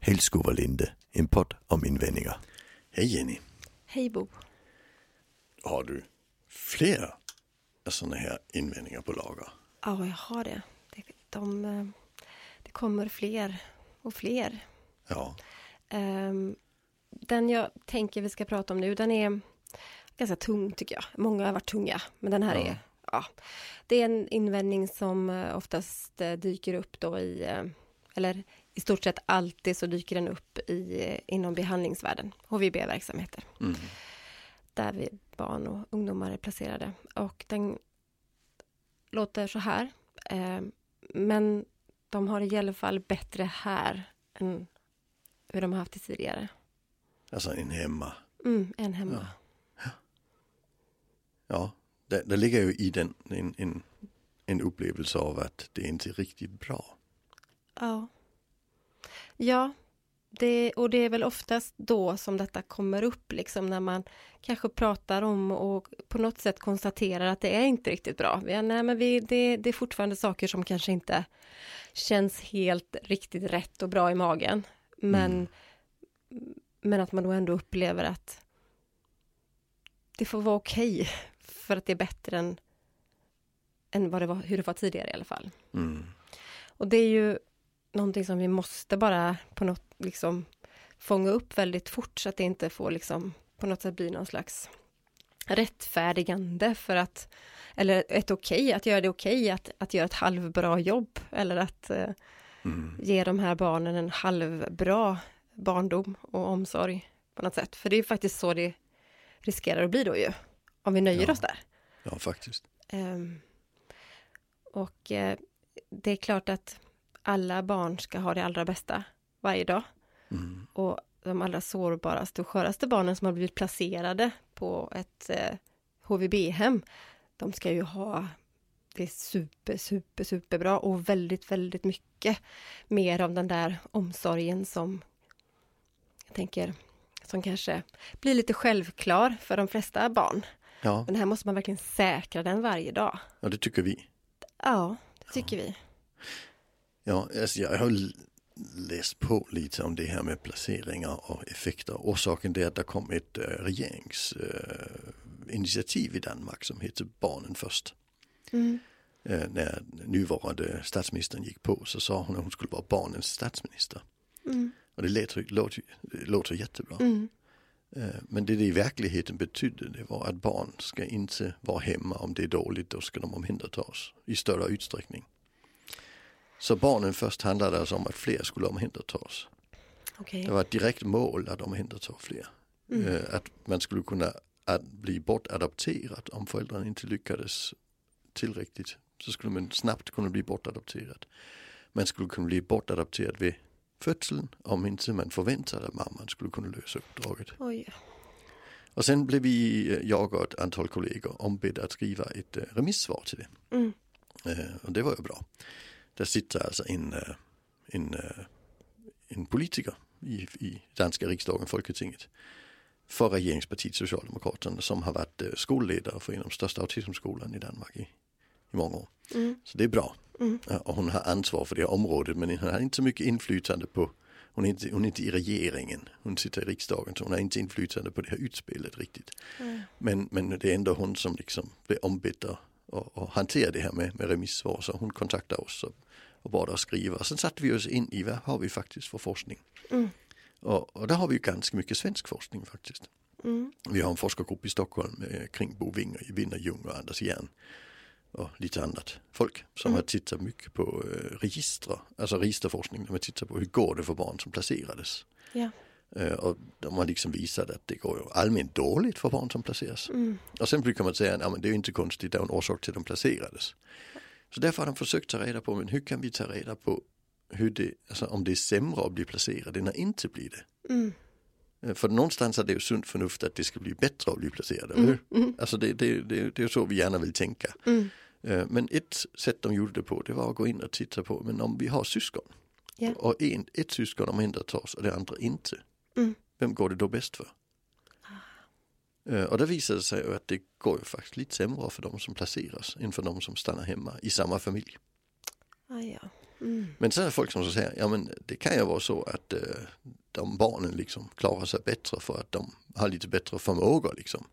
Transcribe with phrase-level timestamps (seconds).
[0.00, 2.40] Hällskov och Linde, en podd om invändningar.
[2.90, 3.38] Hej Jenny.
[3.86, 4.26] Hej Bo.
[5.62, 6.04] Har du
[6.48, 7.14] fler
[7.88, 9.48] sådana här invändningar på lager?
[9.84, 10.62] Ja, jag har det.
[10.96, 11.84] Det, de, eh,
[12.62, 13.62] det kommer fler
[14.02, 14.58] och fler.
[15.08, 15.36] Ja.
[17.10, 19.40] Den jag tänker vi ska prata om nu, den är
[20.16, 21.04] ganska tung tycker jag.
[21.16, 22.60] Många har varit tunga, men den här Ja.
[22.66, 22.78] är...
[23.12, 23.24] Ja,
[23.86, 27.46] det är en invändning som eh, oftast eh, dyker upp då i...
[28.18, 33.44] Eller i stort sett alltid så dyker den upp i, eh, inom behandlingsvärlden, HVB-verksamheter.
[33.60, 33.74] Mm.
[34.74, 36.92] där vi barn och ungdomar är placerade.
[37.14, 37.78] Och den
[39.10, 39.90] låter så här.
[40.30, 40.60] Eh,
[41.14, 41.64] men
[42.10, 44.66] de har i alla fall bättre här än
[45.48, 46.48] hur de har haft det tidigare.
[47.30, 48.12] Alltså en hemma.
[48.44, 49.26] Mm, än hemma.
[51.46, 51.72] Ja,
[52.06, 53.82] det, det ligger ju i den en, en,
[54.46, 56.84] en upplevelse av att det inte är riktigt bra.
[57.74, 58.08] Ja.
[59.40, 59.72] Ja,
[60.30, 64.04] det, och det är väl oftast då som detta kommer upp, liksom när man
[64.40, 68.40] kanske pratar om och på något sätt konstaterar att det är inte riktigt bra.
[68.44, 71.24] Vi, nej, men vi, det, det är fortfarande saker som kanske inte
[71.92, 74.66] känns helt riktigt rätt och bra i magen.
[74.96, 75.48] Men,
[76.80, 78.40] men att man då ändå upplever att
[80.18, 81.08] det får vara okej,
[81.40, 82.60] för att det är bättre än,
[83.90, 85.50] än vad det var, hur det var tidigare i alla fall.
[85.74, 86.04] Mm.
[86.66, 87.38] Och det är ju
[87.92, 90.44] någonting som vi måste bara på något liksom
[90.98, 94.26] fånga upp väldigt fort så att det inte får liksom på något sätt bli någon
[94.26, 94.70] slags
[95.46, 97.34] rättfärdigande för att
[97.74, 101.90] eller ett okej, att göra det okej att, att göra ett halvbra jobb eller att
[101.90, 102.08] eh,
[102.64, 102.96] Mm.
[103.02, 105.18] ge de här barnen en halvbra
[105.52, 107.76] barndom och omsorg på något sätt.
[107.76, 108.72] För det är faktiskt så det
[109.40, 110.28] riskerar att bli då ju,
[110.82, 111.32] om vi nöjer Ja.
[111.32, 111.58] oss där.
[112.02, 112.64] Ja, faktiskt.
[112.88, 113.40] Ehm,
[114.72, 115.38] och eh,
[115.90, 116.80] det är klart att
[117.28, 119.04] alla barn ska ha det allra bästa
[119.40, 119.82] varje dag.
[120.30, 120.66] Mm.
[120.72, 125.56] Och de allra sårbaraste och sköraste barnen som har blivit placerade på ett eh,
[126.02, 126.82] HVB-hem,
[127.36, 128.26] de ska ju ha
[128.94, 132.38] det super, super, superbra och väldigt, väldigt mycket
[132.88, 135.02] mer av den där omsorgen som
[136.26, 136.74] jag tänker,
[137.24, 137.82] som kanske
[138.20, 140.46] blir lite självklar för de flesta barn.
[140.82, 143.18] Ja, Men här måste man verkligen säkra den varje dag.
[143.40, 144.08] och det tycker vi.
[144.62, 145.76] Ja, det tycker vi.
[147.08, 147.98] Ja, alltså jag har
[148.88, 151.94] läst på lite om det här med placeringar och effekter.
[151.94, 157.94] Orsaken är att det kom ett äh, regeringsinitiativ i Danmark som heter Barnen först.
[158.52, 158.78] Mm.
[159.24, 164.02] Eh, när nuvarande statsministern gick på så sa hon att hon skulle vara barnens statsminister.
[164.44, 164.70] Mm.
[164.94, 165.82] Och det låter, låter,
[166.26, 166.96] låter jättebra.
[167.00, 167.28] Mm.
[167.96, 172.16] Eh, Men det det i verkligheten betydde det var att barn ska inte vara hemma
[172.16, 175.24] om det är dåligt, då ska de omhändertas i större utsträckning.
[176.58, 179.48] Så barnen först handlade alltså om att fler skulle omhändertas.
[180.18, 180.44] Okej.
[180.44, 182.46] Det var ett direkt mål att omhänderta fler.
[182.90, 183.06] Mm.
[183.08, 184.32] Eh, Att man skulle kunna
[184.64, 187.74] att bli bortadopterad om föräldrarna inte lyckades
[188.32, 188.96] tillräckligt.
[189.24, 191.26] Så skulle man snabbt kunna bli bortadopterad.
[191.92, 193.54] Man skulle kunna bli bortadopterad vid
[194.00, 197.48] födseln om inte man förväntade att mamman skulle kunna lösa uppdraget.
[197.58, 197.88] Oj.
[198.94, 202.62] Och sen blev vi, eh, jag och ett antal kollegor ombedda att skriva ett eh,
[202.70, 203.76] remissvar till det.
[203.76, 203.92] Mm.
[204.82, 205.44] Och det var ju bra.
[206.18, 207.34] Där sitter alltså en, eh,
[207.86, 208.44] en, eh,
[209.28, 212.28] en politiker i, i danska riksdagen, Folketinget,
[213.06, 217.58] för regeringspartiet Socialdemokraterna som har varit eh, skolledare för en av de största autismskolan i
[217.58, 218.00] Danmark i,
[218.72, 219.08] i många år.
[219.34, 219.60] Mm.
[219.64, 220.16] Så det är bra.
[220.40, 220.58] Mm.
[220.84, 224.10] Och hon har ansvar för det området men hon har inte så mycket inflytande på
[224.52, 227.38] hon är, inte, hon är inte i regeringen, hon sitter i riksdagen så hon har
[227.38, 229.30] inte inflytande på det här utspelet riktigt.
[229.60, 229.80] Mm.
[229.98, 232.44] Men, men det är ändå hon som liksom blir ombedd
[233.14, 235.94] att hantera det här med, med remissvar så hon kontaktar oss och,
[236.42, 237.24] och bad oss skriva.
[237.24, 239.58] Sen satte vi oss in i vad har vi faktiskt för forskning.
[239.90, 240.10] Mm.
[240.60, 243.02] Och, och där har vi ju ganska mycket svensk forskning faktiskt.
[243.44, 243.72] Mm.
[243.90, 247.48] Vi har en forskargrupp i Stockholm eh, kring Bo Winger, Winner Ljung och Anders Järn
[248.32, 249.96] och lite annat folk som Mm.
[249.96, 254.02] har tittat mycket på eh, register, alltså registerforskning, de har tittat på hur går det
[254.02, 255.24] för barn som placerades.
[255.52, 255.70] Ja.
[256.16, 260.08] Eh, och de har liksom visat att det går allmänt dåligt för barn som placeras.
[260.08, 260.38] Mm.
[260.60, 262.80] Och sen brukar man säga att ja, det är inte konstigt, det är en orsak
[262.80, 263.74] till att de placerades.
[264.54, 267.02] Så därför har de försökt ta reda på, men hur kan vi ta reda på
[267.50, 270.92] hur det, alltså om det är sämre att bli placerad än att inte bli det.
[270.94, 271.12] Mm.
[271.94, 274.90] För någonstans är det ju sunt förnuft att det ska bli bättre att bli placerad,
[274.90, 275.18] eller Mm.
[275.30, 275.54] hur?
[275.58, 277.74] Alltså det, det, det, det är så vi gärna vill tänka.
[277.86, 278.08] Mm.
[278.42, 281.22] Eh, Men ett sätt de gjorde det på det var att gå in och titta
[281.22, 282.44] på, men om vi har syskon
[282.96, 283.12] Ja.
[283.16, 285.76] och en, ett syskon omhändertas och det andra inte,
[286.16, 286.34] Mm.
[286.58, 287.46] vem går det då bäst för?
[289.28, 292.34] Eh, Och det visade sig att det går ju faktiskt lite sämre för de som
[292.34, 294.96] placeras än för de som stannar hemma i samma familj.
[295.88, 296.28] Ah, ja.
[296.60, 296.86] Mm.
[296.98, 299.52] Men sen är det folk som säger, ja men det kan ju vara så att
[299.52, 299.60] eh,
[300.32, 304.44] de barnen liksom klarar sig bättre för att de har lite bättre förmåga liksom.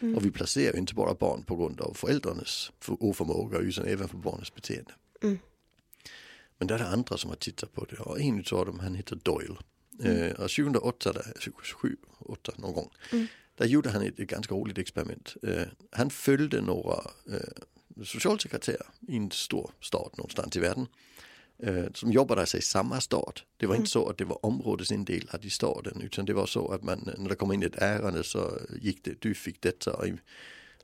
[0.00, 0.16] Mm.
[0.16, 4.08] Och vi placerar ju inte bara barn på grund av föräldrarnas för- oförmåga utan även
[4.08, 4.92] för barnens beteende.
[5.22, 5.38] Mm.
[6.58, 8.94] Men där är det andra som har tittat på det och en av dem han
[8.94, 9.56] heter Doyle.
[10.04, 13.26] Eh, och 2008, där, 2007, 8 någon gång, Mm.
[13.56, 15.34] Där gjorde han ett, ett ganska roligt experiment.
[15.42, 20.86] Eh, han följde några eh, socialsekreterare i en stor stad någonstans i världen
[21.58, 23.40] eh, som jobbade alltså i samma stad.
[23.56, 26.82] Det var inte så att det var områdesindelat i staden utan det var så att
[26.82, 30.06] man, när det kom in ett ärende så gick det, du fick detta och,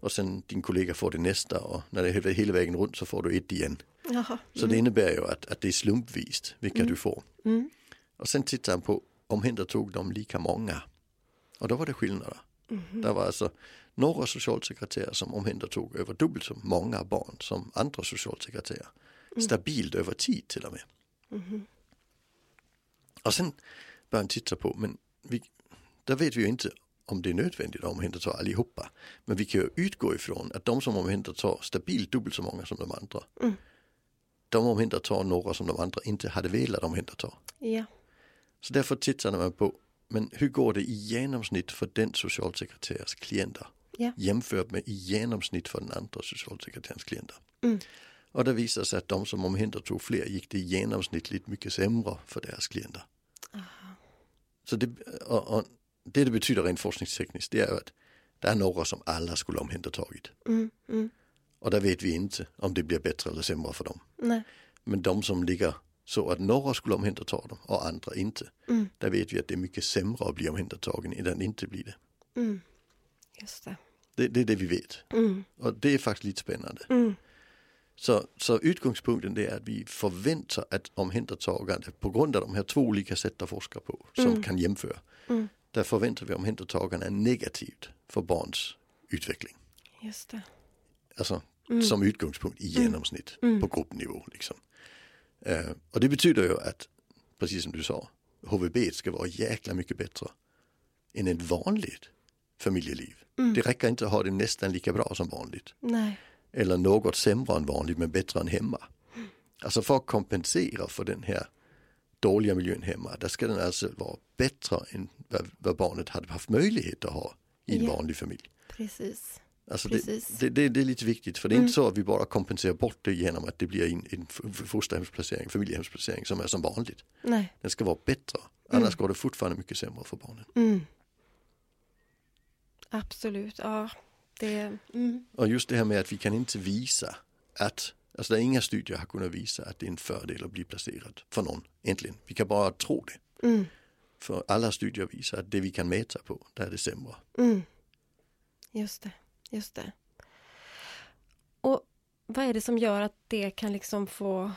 [0.01, 3.07] och sen din kollega får det nästa och när det är hela vägen runt så
[3.07, 3.83] får du ett igen.
[4.11, 4.39] Jaha.
[4.55, 7.23] Så det innebär ju att, att det är slumpvist vilka du får.
[7.45, 7.71] Mm.
[8.17, 10.83] Och sen tittar han på omhändertog de lika många.
[11.59, 12.37] Och då var det skillnader.
[12.93, 13.51] Det var alltså
[13.95, 18.89] några socialsekreterare som omhändertog över dubbelt så många barn som andra socialsekreterare.
[19.37, 20.83] Stabilt över tid till och med.
[23.23, 23.53] Och sen
[24.11, 25.43] började han titta på, men vi,
[26.05, 26.71] där vet vi ju inte
[27.07, 28.91] om det är nödvändigt att omhänderta allihopa.
[29.25, 32.77] Men vi kan ju utgå ifrån att de som omhändertar stabilt dubbelt så många som
[32.77, 33.21] de andra.
[33.41, 33.55] Mm.
[34.49, 37.33] De omhändertar några som de andra inte hade velat omhänderta.
[37.59, 37.85] Ja.
[38.61, 39.75] Så därför tittar man på,
[40.11, 43.67] men hur går det i genomsnitt för den socialsekreterares klienter?
[43.99, 44.13] Ja.
[44.17, 47.37] Jämfört med i genomsnitt för den andra socialsekreterarens klienter.
[47.63, 47.79] Mm.
[48.33, 52.41] Och det visar sig att de som omhändertog fler gick det genomsnittligt mycket sämre för
[52.41, 53.03] deras klienter.
[54.65, 54.91] Så det,
[55.27, 55.65] och, och
[56.05, 57.93] det det betyder rent forskningstekniskt det är att
[58.39, 60.31] det är några som alla skulle omhändertagit.
[60.47, 60.71] Mm.
[60.89, 61.11] Mm.
[61.59, 64.01] Och där vet vi inte om det blir bättre eller sämre för dem.
[64.17, 64.43] Nej.
[64.85, 65.75] Men de som ligger
[66.11, 68.51] så att några skulle omhänderta dem och andra inte.
[68.69, 68.89] Mm.
[68.99, 71.83] Där vet vi att det är mycket sämre att bli omhändertagen än att inte bli
[71.83, 71.95] det.
[72.41, 72.61] Mm.
[73.41, 73.77] Just det.
[74.15, 74.29] det.
[74.29, 74.99] Det är det vi vet.
[75.13, 75.45] Mm.
[75.59, 76.83] Och det är faktiskt lite spännande.
[76.89, 77.15] Mm.
[77.97, 82.81] Så, så utgångspunkten är att vi förväntar att omhändertagande på grund av de här två
[82.81, 84.43] olika sätt att forska på som Mm.
[84.43, 84.99] kan jämföra.
[85.29, 85.49] Mm.
[85.71, 88.75] Där förväntar vi omhändertagande är negativt för barns
[89.09, 89.57] utveckling.
[90.03, 90.43] Just det.
[91.17, 91.83] Alltså Mm.
[91.83, 94.25] som utgångspunkt i genomsnitt på gruppnivå.
[94.33, 94.57] Liksom.
[95.41, 96.89] Eh, och det betyder ju att,
[97.39, 98.09] precis som du sa,
[98.47, 100.27] HVB ska vara jäkla mycket bättre
[101.15, 102.09] än ett vanligt
[102.61, 103.15] familjeliv.
[103.39, 103.55] Mm.
[103.55, 105.75] Det räcker inte att ha det nästan lika bra som vanligt.
[105.81, 106.21] Nej.
[106.53, 108.79] Eller något sämre än vanligt men bättre än hemma.
[109.63, 111.47] Alltså för att kompensera för den här
[112.21, 115.09] dåliga miljön hemma, där ska den alltså vara bättre än
[115.59, 117.35] vad barnet hade haft möjlighet att ha
[117.67, 117.97] i en Ja.
[117.97, 118.51] vanlig familj.
[118.69, 119.41] Precis.
[119.71, 121.65] Alltså det, det, det, är lite viktigt för det är Mm.
[121.65, 125.49] inte så att vi bara kompenserar bort det genom att det blir en, en fosterhemsplacering,
[125.49, 127.05] familjehemsplacering som är som vanligt.
[127.23, 127.53] Nej.
[127.61, 128.39] Den ska vara bättre,
[128.71, 130.45] annars går det fortfarande mycket sämre för barnen.
[130.55, 130.81] Mm.
[132.89, 133.59] Absolut.
[133.59, 133.91] Ja.
[134.41, 134.79] Det.
[134.95, 135.27] Mm.
[135.33, 137.17] Och just det här med att vi kan inte visa
[137.59, 140.51] att, alltså det är inga studier har kunnat visa att det är en fördel att
[140.51, 142.17] bli placerad för någon egentligen.
[142.27, 143.47] Vi kan bara tro det.
[143.47, 143.67] Mm.
[144.19, 147.15] För alla studier visar att det vi kan mäta på, där är det sämre.
[147.39, 147.63] Mm.
[148.73, 149.11] Just det.
[149.51, 149.93] Just det.
[151.61, 151.83] Och
[152.27, 154.53] vad är det som gör att det kan liksom få...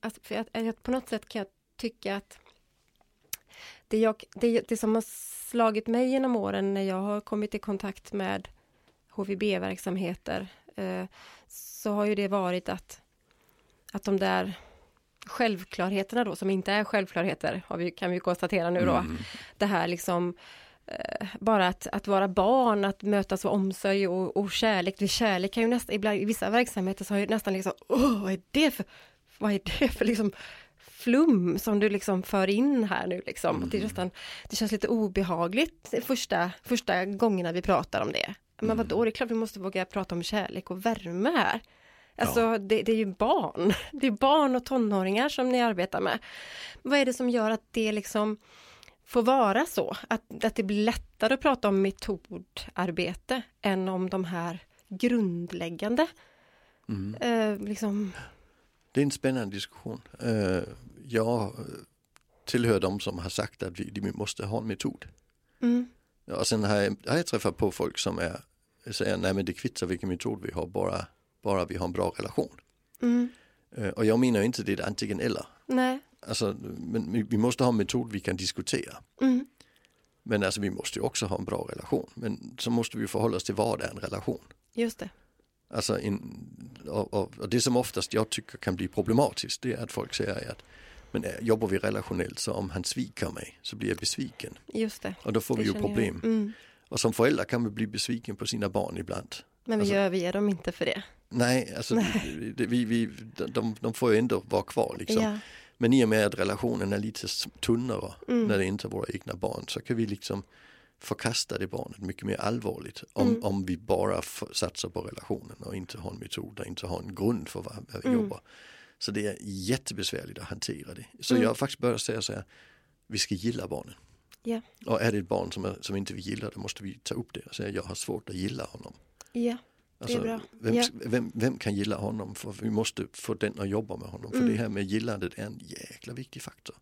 [0.00, 2.38] Att, för att, att på något sätt kan jag tycka att
[3.88, 5.04] det, jag, det, det som har
[5.50, 8.48] slagit mig genom åren när jag har kommit i kontakt med
[9.10, 11.04] HVB-verksamheter eh,
[11.48, 13.02] så har ju det varit att,
[13.92, 14.54] att de där
[15.26, 19.18] självklarheterna då, som inte är självklarheter, vi, kan vi konstatera nu då, Mm.
[19.58, 20.34] det här liksom
[21.40, 24.94] bara att, att vara barn, att mötas av omsorg och, och kärlek.
[24.98, 28.22] Det kärlek kan ju nästan, ibland, i vissa verksamheter så har ju nästan liksom, åh,
[28.22, 28.84] vad är det för,
[29.38, 30.32] vad är det för liksom
[30.78, 33.68] flum som du liksom för in här nu liksom.
[33.70, 34.10] Det, är nästan,
[34.50, 38.34] det känns lite obehagligt första, första gångerna vi pratar om det.
[38.60, 41.60] Men vadå, det är klart vi måste våga prata om kärlek och värme här.
[42.16, 46.18] Alltså det, det är ju barn, det är barn och tonåringar som ni arbetar med.
[46.82, 48.36] Vad är det som gör att det liksom
[49.08, 49.96] får vara så?
[50.08, 56.06] Att, att det blir lättare att prata om metodarbete än om de här grundläggande
[56.88, 57.14] Mm.
[57.14, 58.12] eh, liksom,
[58.92, 60.00] Det är en spännande diskussion.
[60.20, 60.62] Eh,
[61.08, 61.52] jag
[62.46, 65.04] tillhör de som har sagt att vi, vi måste ha en metod.
[65.60, 65.88] mm,
[66.26, 68.40] Och sen har jag, har jag träffat på folk som är,
[68.92, 71.06] säger nej men det kvittar vilken metod vi har, bara,
[71.42, 72.56] bara vi har en bra relation.
[73.02, 73.28] mm,
[73.76, 75.46] Eh, och jag menar inte det är antingen eller.
[75.66, 78.96] nej, Alltså, men vi- måste ha en metod vi kan diskutera.
[79.20, 79.46] mm,
[80.22, 82.10] Men alltså vi måste ju också ha en bra relation.
[82.14, 84.40] Men så måste vi förhålla oss till vad är en relation.
[84.74, 85.10] just det.
[85.70, 86.38] Alltså en,
[86.86, 90.14] och, och, och det som oftast jag tycker kan bli problematiskt det är att folk
[90.14, 90.62] säger att
[91.12, 94.58] men eh, jobbar vi relationellt så om han sviker mig så blir jag besviken.
[94.74, 95.14] Just det.
[95.22, 96.20] Och då får det vi ju problem.
[96.24, 96.52] Mm.
[96.88, 99.34] Och som förälder kan vi bli besviken på sina barn ibland.
[99.64, 101.02] Men vi Alltså- överger dem inte för det.
[101.28, 102.52] Nej, alltså Nej.
[102.56, 103.06] Vi, vi,
[103.48, 105.22] de, de får ju ändå vara kvar liksom.
[105.22, 105.38] Ja.
[105.78, 107.26] Men i och med att relationen är lite
[107.60, 108.46] tunnare Mm.
[108.46, 110.42] när det inte är våra egna barn så kan vi liksom
[111.00, 113.44] förkasta det barnet mycket mer allvarligt om, Mm.
[113.44, 117.14] om vi bara satsar på relationen och inte har en metod och inte har en
[117.14, 118.20] grund för vad, vi Mm.
[118.20, 118.40] jobbar.
[118.98, 121.06] Så det är jättebesvärligt att hantera det.
[121.20, 121.42] Så Mm.
[121.42, 122.44] jag har faktiskt börjat säga så här,
[123.06, 123.94] vi ska gilla barnen.
[124.42, 124.60] Ja.
[124.86, 127.14] Och är det ett barn som, är, som inte vi gillar, då måste vi ta
[127.14, 128.94] upp det och säga jag har svårt att gilla honom.
[129.32, 129.56] ja,
[130.00, 130.40] Alltså.
[130.50, 130.84] Vem, Ja.
[130.92, 132.34] vem, vem kan gilla honom?
[132.34, 134.30] För vi måste få den att jobba med honom.
[134.30, 134.50] För Mm.
[134.52, 136.76] det här med gillandet är en jäkla viktig faktor.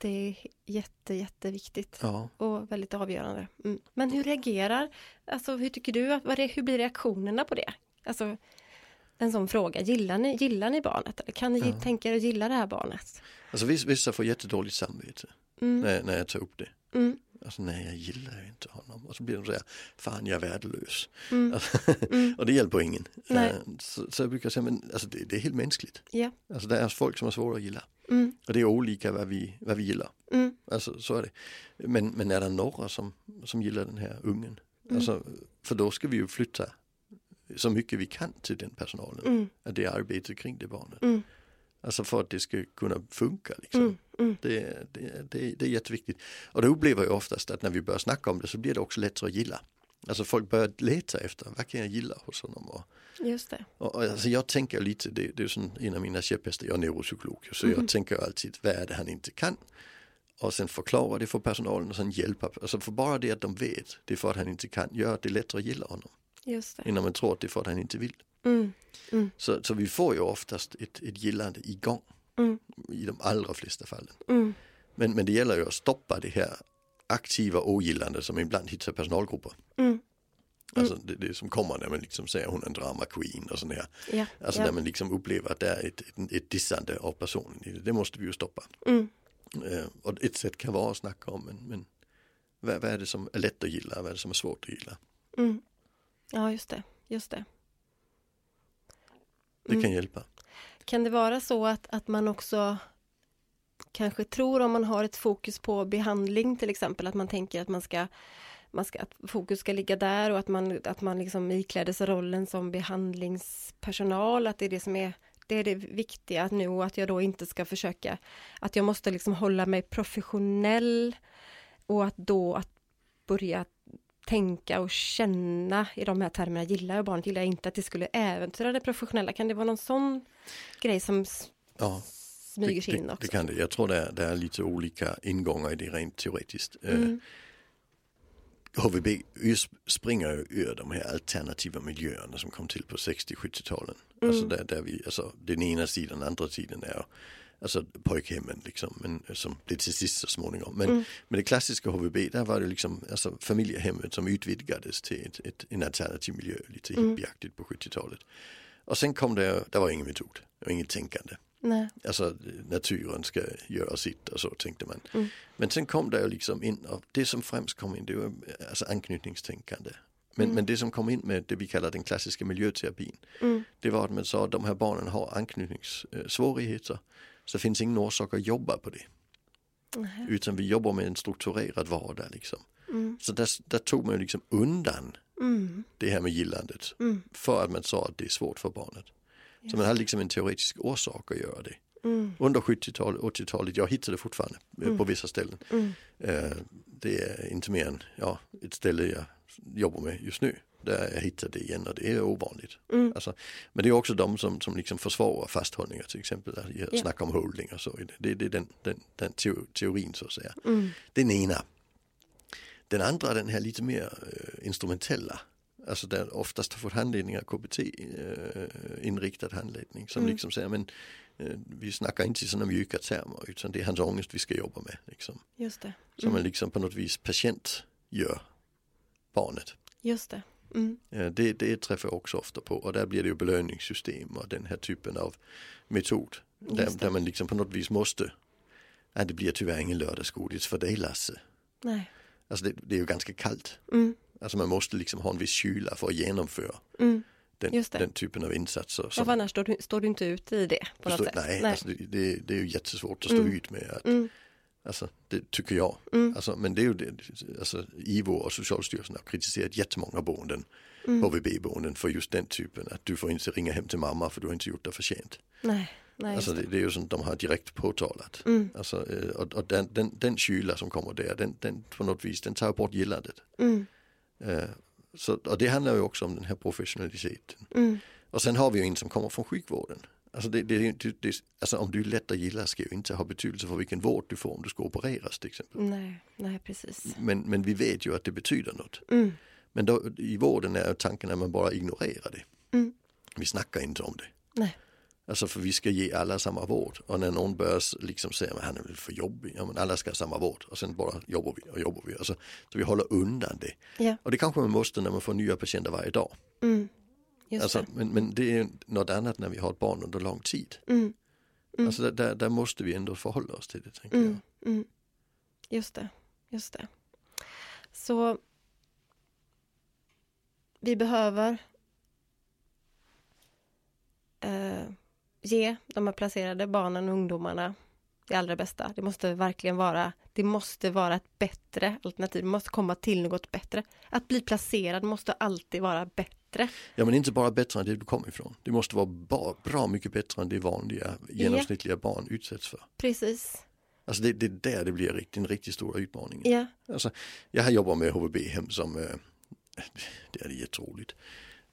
[0.00, 1.98] det är jätte, jätteviktigt.
[2.02, 2.28] Ja.
[2.36, 3.48] och väldigt avgörande.
[3.64, 3.78] Mm.
[3.94, 4.88] Men hur reagerar,
[5.24, 7.74] alltså hur tycker du, vad hur blir reaktionerna på det?
[8.04, 8.36] Alltså
[9.18, 11.20] en sån fråga, gillar ni, gillar ni barnet?
[11.20, 11.80] Eller kan ni Ja.
[11.80, 13.22] tänka er att gilla det här barnet?
[13.50, 15.28] Alltså vissa får jättedåligt samvete
[15.60, 15.80] Mm.
[15.80, 16.68] när, när jag tar upp det.
[16.98, 17.18] Mm.
[17.44, 19.06] Alltså nej jag gillar ju inte honom.
[19.06, 19.62] Och så blir de så här,
[19.96, 21.08] fan jag är värdelös.
[21.30, 21.52] Mm.
[21.54, 21.78] Alltså,
[22.10, 22.34] Mm.
[22.38, 23.08] och det hjälper ingen.
[23.30, 23.50] Nej.
[23.50, 26.02] Eh, Så, så jag brukar säga, men alltså det, det är helt mänskligt.
[26.10, 26.30] Ja.
[26.54, 27.84] Alltså det är folk som är svåra att gilla.
[28.08, 28.32] Mm.
[28.46, 30.08] Och det är olika vad vi, vad vi gillar.
[30.32, 30.56] Mm.
[30.70, 31.30] Alltså så är det.
[31.88, 33.12] Men, men är det några som,
[33.44, 34.60] som gillar den här ungen?
[34.84, 34.96] Mm.
[34.96, 35.22] Alltså,
[35.62, 36.66] för då ska vi ju flytta
[37.56, 39.26] så mycket vi kan till den personalen.
[39.26, 39.48] Mm.
[39.62, 41.24] Att det är arbetet kring det barnet.
[41.80, 43.98] Alltså för att det ska kunna funka liksom.
[44.18, 44.26] Mm.
[44.30, 44.36] Mm.
[44.42, 46.18] Det, det, det, det är jätteviktigt.
[46.52, 48.80] Och då upplever jag oftast att när vi börjar snacka om det så blir det
[48.80, 49.60] också lättare att gilla.
[50.08, 52.68] Alltså folk börjar leta efter, vad kan jag gilla hos honom?
[52.70, 52.82] Och,
[53.20, 53.64] Just det.
[53.78, 56.74] och, och alltså jag tänker lite, det, det är som en av mina käpphästar, jag
[56.74, 57.74] är neuropsykolog, så Mhm.
[57.78, 59.56] jag tänker alltid, vad är det han inte kan?
[60.40, 63.54] Och sen förklara det för personalen och sen hjälpa, alltså för bara det att de
[63.54, 65.86] vet, det är för att han inte kan, gör att det är lättare att gilla
[65.86, 66.08] honom.
[66.44, 66.88] Just det.
[66.88, 68.12] Innan man tror att det är för att han inte vill.
[68.44, 68.72] Mm.
[69.12, 69.30] Mm.
[69.36, 72.02] Så, så vi får ju oftast ett, ett gillande igång
[72.36, 72.58] Mm.
[72.88, 74.14] i de allra flesta fallen.
[74.28, 74.54] Mm.
[74.94, 76.56] Men, men det gäller ju att stoppa det här
[77.06, 79.52] aktiva ogillande som ibland hittar personalgrupper.
[79.76, 80.00] Mm.
[80.76, 83.58] Alltså det, det som kommer när man liksom säger hon är en drama queen och
[83.58, 83.86] sån här.
[84.12, 84.26] Ja.
[84.44, 84.66] Alltså ja.
[84.66, 87.70] när man liksom upplever att det är ett, ett, ett dissande av personen det.
[87.70, 88.62] Det måste vi ju stoppa.
[88.86, 89.08] Mm.
[89.54, 91.86] Eh, och ett sätt kan vara att snacka om men, men
[92.60, 94.64] vad, vad är det som är lätt att gilla, vad är det som är svårt
[94.64, 94.98] att gilla?
[95.38, 95.62] Mm.
[96.32, 96.82] Ja, just det.
[97.08, 97.44] Just det.
[99.64, 99.82] Det Mm.
[99.82, 100.24] kan hjälpa.
[100.84, 102.76] Kan det vara så att, att man också
[103.92, 107.68] kanske tror om man har ett fokus på behandling till exempel, att man tänker att
[107.68, 108.06] man ska,
[108.70, 112.06] man ska att fokus ska ligga där och att man, att man liksom ikläder sig
[112.06, 115.12] rollen som behandlingspersonal, att det är det som är
[115.46, 118.18] det är det viktiga nu och att jag då inte ska försöka,
[118.60, 121.16] att jag måste liksom hålla mig professionell
[121.86, 122.68] och att då att
[123.26, 123.64] börja
[124.26, 127.82] tänka och känna i de här termerna, gillar jag barnet, gillar jag inte, att det
[127.82, 129.32] skulle äventyra det professionella.
[129.32, 130.24] Kan det vara någon sån
[130.80, 131.24] grej som
[131.78, 132.02] Ja,
[132.54, 133.22] smyger det, sig in det, också?
[133.22, 133.52] det kan det.
[133.52, 136.76] Jag tror det är, det är lite olika ingångar i det rent teoretiskt.
[136.82, 137.20] Eh, Mm.
[138.76, 139.06] HVB
[139.86, 143.94] springer ju ur de här alternativa miljöerna som kom till på 60-70-talen.
[144.22, 144.30] Mm.
[144.30, 147.04] Alltså där, där vi, alltså den ena sidan, den andra sidan är
[147.64, 150.76] alltså pojkhemmen liksom, men som blev till sist så småningom.
[150.78, 151.04] Men, Mm.
[151.28, 155.64] men det klassiska HVB, där var det liksom alltså familjehemmet som utvidgades till ett, ett,
[155.68, 157.10] en alternativ miljö, lite Mm.
[157.10, 158.20] hippieaktigt på 70-talet.
[158.84, 161.34] Och sen kom det, det var ingen metod, det var inget tänkande.
[161.60, 161.88] Nej.
[162.04, 162.36] Alltså
[162.70, 165.00] naturen ska göra sitt och så tänkte man.
[165.14, 165.28] Mm.
[165.56, 168.32] Men sen kom det liksom in och det som främst kom in det var
[168.68, 169.90] alltså anknytningstänkande.
[170.36, 170.54] Men, Mm.
[170.54, 173.16] men det som kom in med det vi kallar den klassiska miljöterapin.
[173.40, 173.64] Mm.
[173.80, 176.98] Det var att man sa att de här barnen har anknytningssvårigheter.
[177.44, 179.02] Så det finns ingen orsak att jobba på det.
[179.96, 180.26] Nej.
[180.28, 182.58] Utan vi jobbar med en strukturerad vardag liksom.
[182.88, 183.18] Mm.
[183.20, 185.84] Så där, där tog man liksom undan Mm.
[185.98, 186.94] det här med gillandet.
[187.00, 187.22] Mm.
[187.32, 189.04] För att man sa att det är svårt för barnet.
[189.70, 191.74] Så man hade liksom en teoretisk orsak att göra det.
[192.04, 192.32] Mm.
[192.38, 194.98] Under 70-talet, 80-talet, jag hittar det fortfarande eh, Mm.
[194.98, 195.58] på vissa ställen.
[195.70, 195.92] Mm.
[197.04, 199.24] Det är inte mer än ja, ett ställe jag
[199.74, 200.56] jobbar med just nu.
[200.82, 202.70] Där jag hittar det igen och det är ovanligt.
[202.92, 203.12] Mm.
[203.14, 203.34] Alltså,
[203.72, 206.54] men det är också de som, som liksom försvarar fasthållningar till exempel.
[206.54, 206.98] Där jag Ja.
[207.00, 207.98] snackar om holding och så.
[208.18, 210.54] Det, det är den, den, den teo- teorin så att säga.
[210.64, 210.88] Mm.
[211.12, 211.64] Den ena.
[212.88, 215.40] Den andra den här lite mer eh, instrumentella.
[215.88, 220.32] Alltså där oftast har fått handledningar, KBT eh, handledning som Mm.
[220.32, 220.86] liksom säger men
[221.66, 224.80] vi snackar inte i sådana mjuka termer utan det är hans ångest vi ska jobba
[224.80, 224.96] med.
[225.06, 225.38] Liksom.
[225.56, 225.92] Just det.
[226.18, 226.32] Som Mm.
[226.32, 228.42] man liksom på något vis patient gör
[229.34, 229.74] barnet.
[230.00, 230.42] Just det.
[230.74, 230.98] Mm.
[231.10, 234.48] Eh, Det, det träffar jag också ofta på och där blir det ju belöningssystem och
[234.48, 235.36] den här typen av
[235.88, 236.36] metod.
[236.58, 238.32] Där, där man liksom på något vis måste,
[239.12, 241.40] nej det blir tyvärr ingen lördagsgodis för dig Lasse.
[241.82, 242.10] Nej.
[242.48, 243.78] Alltså det, det är ju ganska kallt.
[243.92, 244.14] Mm.
[244.40, 247.22] Alltså man måste liksom ha en viss kyla för att genomföra Mm.
[247.70, 249.08] Den, den typen av insatser.
[249.10, 251.34] Som, annars står du, står du inte ut i det på något förstår- sätt.
[251.48, 253.52] nej, Alltså det, det, det är ju jättesvårt att stå Mm.
[253.52, 253.90] ut med.
[253.90, 254.28] Att, Mm.
[254.86, 255.96] Alltså det tycker jag.
[256.12, 256.32] Mm.
[256.36, 257.10] Alltså, men det är ju det,
[257.58, 260.64] alltså IVO och Socialstyrelsen har kritiserat jättemånga boenden
[261.08, 261.22] Mm.
[261.22, 262.86] HVB-boenden för just den typen.
[262.90, 265.38] Att du får inte ringa hem till mamma för du har inte gjort det förtjänt.
[265.62, 266.36] Nej, nej.
[266.36, 268.42] Alltså det, det är ju sånt de har direkt påtalat.
[268.46, 268.70] Mm.
[268.74, 272.24] Alltså, eh, och och den, den, den kyla som kommer där, den, den på något
[272.24, 273.34] vis, den tar bort gillandet.
[273.58, 273.86] Mm.
[274.44, 274.64] Eh,
[275.16, 277.66] Så, och det handlar ju också om den här professionaliteten.
[277.74, 277.98] Mm.
[278.30, 279.98] Och sen har vi ju en som kommer från sjukvården.
[280.32, 283.24] Alltså, det, det, det, alltså om du är lätt att gilla ska ju inte ha
[283.24, 285.82] betydelse för vilken vård du får om du ska opereras till exempel.
[285.82, 287.16] Nej, nej precis.
[287.18, 289.00] Men, men vi vet ju att det betyder något.
[289.10, 289.32] Mm.
[289.72, 292.44] Men då, i vården är tanken att man bara ignorerar det.
[292.76, 292.92] Mm.
[293.36, 294.24] Vi snackar inte om det.
[294.60, 294.76] Nej.
[295.26, 296.98] Alltså för vi ska ge alla samma vård.
[297.06, 299.52] Och när någon börjar liksom säga att han är väl för jobbig.
[299.56, 300.64] Ja men alla ska ha samma vård.
[300.68, 302.14] Och sen bara jobbar vi och jobbar vi.
[302.14, 302.34] Alltså,
[302.72, 304.04] så vi håller undan det.
[304.04, 304.16] Ja.
[304.22, 306.32] Och det kanske man måste när man får nya patienter varje dag.
[306.62, 306.88] Mm.
[307.62, 307.86] Alltså, det.
[307.94, 310.76] men, men det är något annat när vi har ett barn under lång tid.
[310.86, 311.12] Mm.
[311.78, 311.86] Mm.
[311.86, 313.90] Alltså där, där, måste vi ändå förhålla oss till det.
[313.90, 314.40] Tänker Mm.
[314.66, 314.84] Mm.
[315.68, 316.08] Just det,
[316.48, 316.88] just det.
[317.92, 318.38] Så
[320.80, 321.58] vi behöver
[324.40, 324.84] eh,
[325.44, 327.74] ge de här placerade barnen och ungdomarna
[328.28, 328.92] det allra bästa.
[328.96, 332.42] Det måste verkligen vara, det måste vara ett bättre alternativ.
[332.42, 333.82] Det måste komma till något bättre.
[334.10, 336.68] Att bli placerad måste alltid vara bättre.
[336.94, 338.54] Ja men inte bara bättre än det du kommer ifrån.
[338.62, 342.80] Det måste vara bra mycket bättre än det vanliga genomsnittliga barn utsätts för.
[342.96, 343.62] Precis.
[344.04, 346.52] Alltså det, det är där det blir den riktigt stora utmaningen.
[346.52, 346.66] Ja.
[346.92, 347.10] Alltså,
[347.50, 349.16] jag har jobbat med HVB-hem som, eh,
[350.30, 351.14] det är jätteroligt.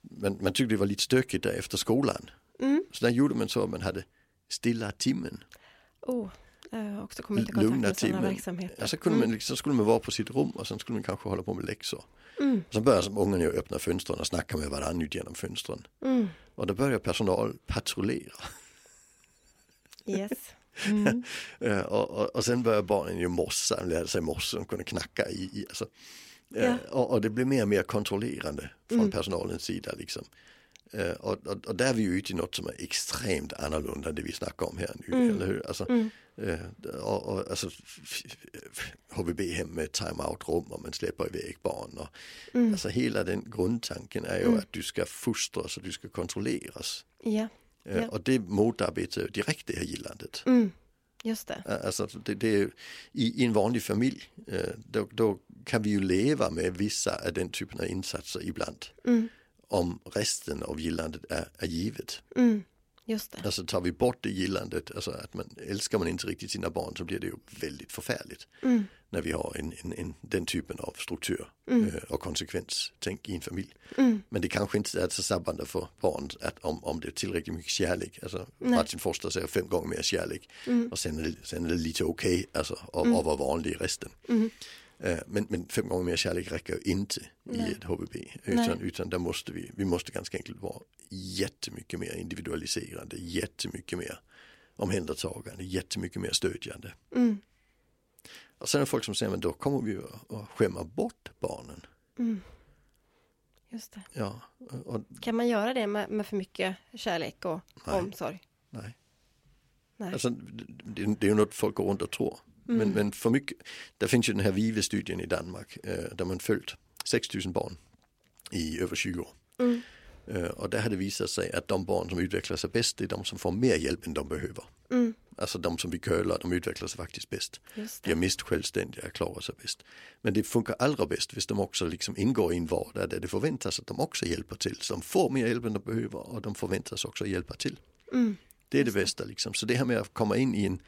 [0.00, 2.30] Men man tyckte det var lite stökigt där efter skolan.
[2.60, 2.84] Mm.
[2.92, 4.04] Så där gjorde man så att man hade
[4.48, 5.44] stilla timmen.
[6.00, 6.28] Oh,
[6.72, 8.22] har också kommit i Lugna med timmen.
[8.22, 8.82] verksamheter.
[8.82, 11.28] Alltså kunde man, liksom, skulle man vara på sitt rum och sen skulle man kanske
[11.28, 12.04] hålla på med läxor.
[12.40, 12.64] Mm.
[12.70, 15.86] Så som ungarna ju öppna fönstren och snacka med varandra ut genom fönstren.
[16.04, 16.28] Mm.
[16.54, 18.34] Och då börjar personal patrullera.
[20.06, 20.30] Yes.
[20.86, 21.22] Mm.
[21.60, 25.28] Eh, och, och, och sen börjar barnen ju mossa, lära sig morsa, de kunde knacka
[25.30, 25.42] i.
[25.42, 25.86] i alltså.
[26.54, 26.76] Eh, Ja.
[26.90, 29.10] och, och det blir mer och mer kontrollerande från Mm.
[29.10, 29.92] personalens sida.
[29.98, 30.24] Liksom.
[30.92, 34.08] Eh, och, och, och där är vi ju ute i något som är extremt annorlunda
[34.08, 35.14] än det vi snackar om här nu.
[35.16, 35.30] Mm.
[35.36, 35.66] Eller hur?
[35.66, 36.10] Alltså, Mm.
[36.36, 37.70] eh, och, och, alltså,
[39.12, 41.98] HVB-hem med time-out-rum och man släpper iväg barn.
[41.98, 42.08] Och,
[42.54, 42.72] Mm.
[42.72, 44.58] Alltså hela den grundtanken är ju Mm.
[44.58, 47.04] att du ska fostras och du ska kontrolleras.
[47.24, 47.48] Ja.
[47.84, 48.08] Eh, Ja.
[48.08, 50.42] Och det motarbetar direkt det här gillandet.
[50.46, 50.70] Mm.
[51.24, 51.80] Just det.
[51.84, 52.70] Alltså det, det är,
[53.12, 54.22] i, I en vanlig familj
[54.90, 58.86] då, då kan vi ju leva med vissa av den typen av insatser ibland.
[59.04, 59.28] Mm.
[59.72, 62.22] Om resten av gillandet är, är givet.
[62.36, 62.62] Mm.
[63.04, 63.38] Just det.
[63.44, 66.96] Alltså tar vi bort det gillandet, alltså att man älskar man inte riktigt sina barn
[66.96, 68.46] så blir det ju väldigt förfärligt.
[68.62, 68.84] Mm.
[69.10, 71.88] När vi har en, en, en, den typen av struktur Mm.
[71.88, 73.74] eh, och konsekvenstänk i en familj.
[73.98, 74.22] Mm.
[74.28, 77.56] Men det kanske inte är så sabbande för barn att om, om det är tillräckligt
[77.56, 78.18] mycket kärlek.
[78.22, 78.70] Alltså, Nej.
[78.70, 80.88] Martin Foster säger fem gånger mer kärlek Mm.
[80.92, 83.16] och sen sen är det lite okej alltså, att Mm.
[83.18, 84.10] att vara vanlig i resten.
[85.02, 87.72] Eh, Men, men fem gånger mer kärlek räcker inte i Nej.
[87.72, 88.14] ett HVB.
[88.14, 88.30] Nej.
[88.44, 94.20] Utan, utan där måste vi, vi måste ganska enkelt vara jättemycket mer individualiserande, jättemycket mer
[94.76, 96.94] omhändertagande, jättemycket mer stödjande.
[97.16, 97.38] Mm.
[98.58, 101.86] Och sen är det folk som säger, men då kommer vi att skämma bort barnen.
[102.18, 102.40] Mm.
[103.68, 104.02] Just det.
[104.12, 104.40] Ja,
[104.84, 108.00] och Kan man göra det med, med för mycket kärlek och Nej.
[108.00, 108.40] omsorg?
[108.70, 108.96] nej.
[109.96, 110.12] Nej.
[110.12, 112.38] Alltså, det, det är ju något folk går runt och tror.
[112.72, 112.94] Men, Mm.
[112.94, 113.56] men för mycket,
[113.98, 117.76] där finns ju den här Vive-studien i Danmark eh, där man följt 6000 barn
[118.50, 119.28] i över 20 år.
[119.58, 119.80] Mm.
[120.26, 123.06] Eh, och där har det visat sig att de barn som utvecklar sig bäst är
[123.06, 124.64] de som får mer hjälp än de behöver.
[124.90, 125.14] Mm.
[125.36, 127.60] Alltså de som vi curlar, de utvecklar sig faktiskt bäst.
[127.74, 128.14] De är det.
[128.14, 129.82] mest självständiga, klarar sig bäst.
[130.22, 133.28] Men det funkar allra bäst hvis de också liksom ingår i en vardag där det
[133.28, 134.76] förväntas att de också hjälper till.
[134.80, 137.80] Så de får mer hjälp än de behöver och de förväntas också hjälpa till.
[138.12, 138.36] Mm.
[138.68, 139.54] Det är det bästa liksom.
[139.54, 140.80] Så det här med att komma in i en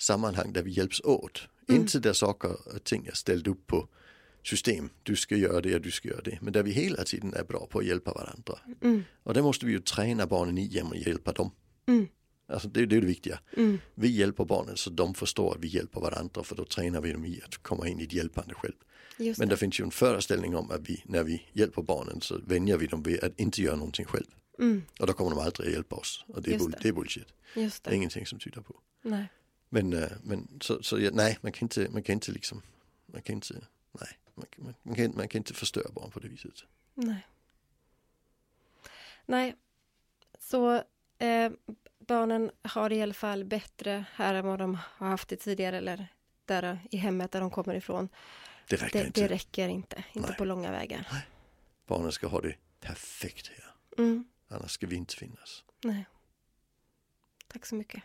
[0.00, 1.48] sammanhang där vi hjälps åt.
[1.68, 1.80] Mm.
[1.80, 3.88] Inte där saker och ting är ställt upp på
[4.42, 4.90] system.
[5.02, 6.38] Du ska göra det och du ska göra det.
[6.40, 8.58] Men där vi hela tiden är bra på att hjälpa varandra.
[8.82, 9.02] Mm.
[9.22, 11.50] Och det måste vi ju träna barnen i genom att hjälpa dem.
[11.86, 12.08] Mm.
[12.48, 13.40] Alltså det, det är det viktiga.
[13.56, 13.78] Mm.
[13.94, 17.24] Vi hjälper barnen så de förstår att vi hjälper varandra för då tränar vi dem
[17.24, 18.74] i att komma in i ett hjälpande själv.
[19.18, 19.54] Just Men det.
[19.54, 22.86] det finns ju en föreställning om att vi, när vi hjälper barnen så vänjer vi
[22.86, 24.26] dem vid att inte göra någonting själv.
[24.58, 24.82] Mm.
[25.00, 26.24] Och då kommer de aldrig att hjälpa oss.
[26.28, 26.78] Och det är, bull, det.
[26.82, 27.26] det är bullshit.
[27.56, 28.74] Just Det är ingenting som tyder på.
[29.02, 29.26] Nej.
[29.72, 32.62] Men, eh, men så, så ja, nej, man kan inte, man kan inte liksom,
[33.06, 33.54] man kan inte,
[33.92, 36.64] nej, man, man, man, kan, man kan inte förstöra barn på det viset.
[36.94, 37.26] Nej.
[39.26, 39.56] Nej.
[40.38, 40.82] Så
[41.18, 41.52] eh,
[41.98, 45.76] barnen har det i alla fall bättre här än vad de har haft det tidigare
[45.78, 46.08] eller
[46.44, 48.08] där i hemmet där de kommer ifrån.
[48.68, 49.20] Det räcker Det, inte.
[49.20, 50.36] det räcker inte, inte Nej.
[50.38, 51.24] på långa vägar.
[51.86, 53.74] Barnen ska ha det perfekt här.
[53.98, 54.24] Mm.
[54.48, 55.64] Annars ska vi inte finnas.
[55.84, 56.06] Nej.
[57.48, 58.02] Tack så mycket.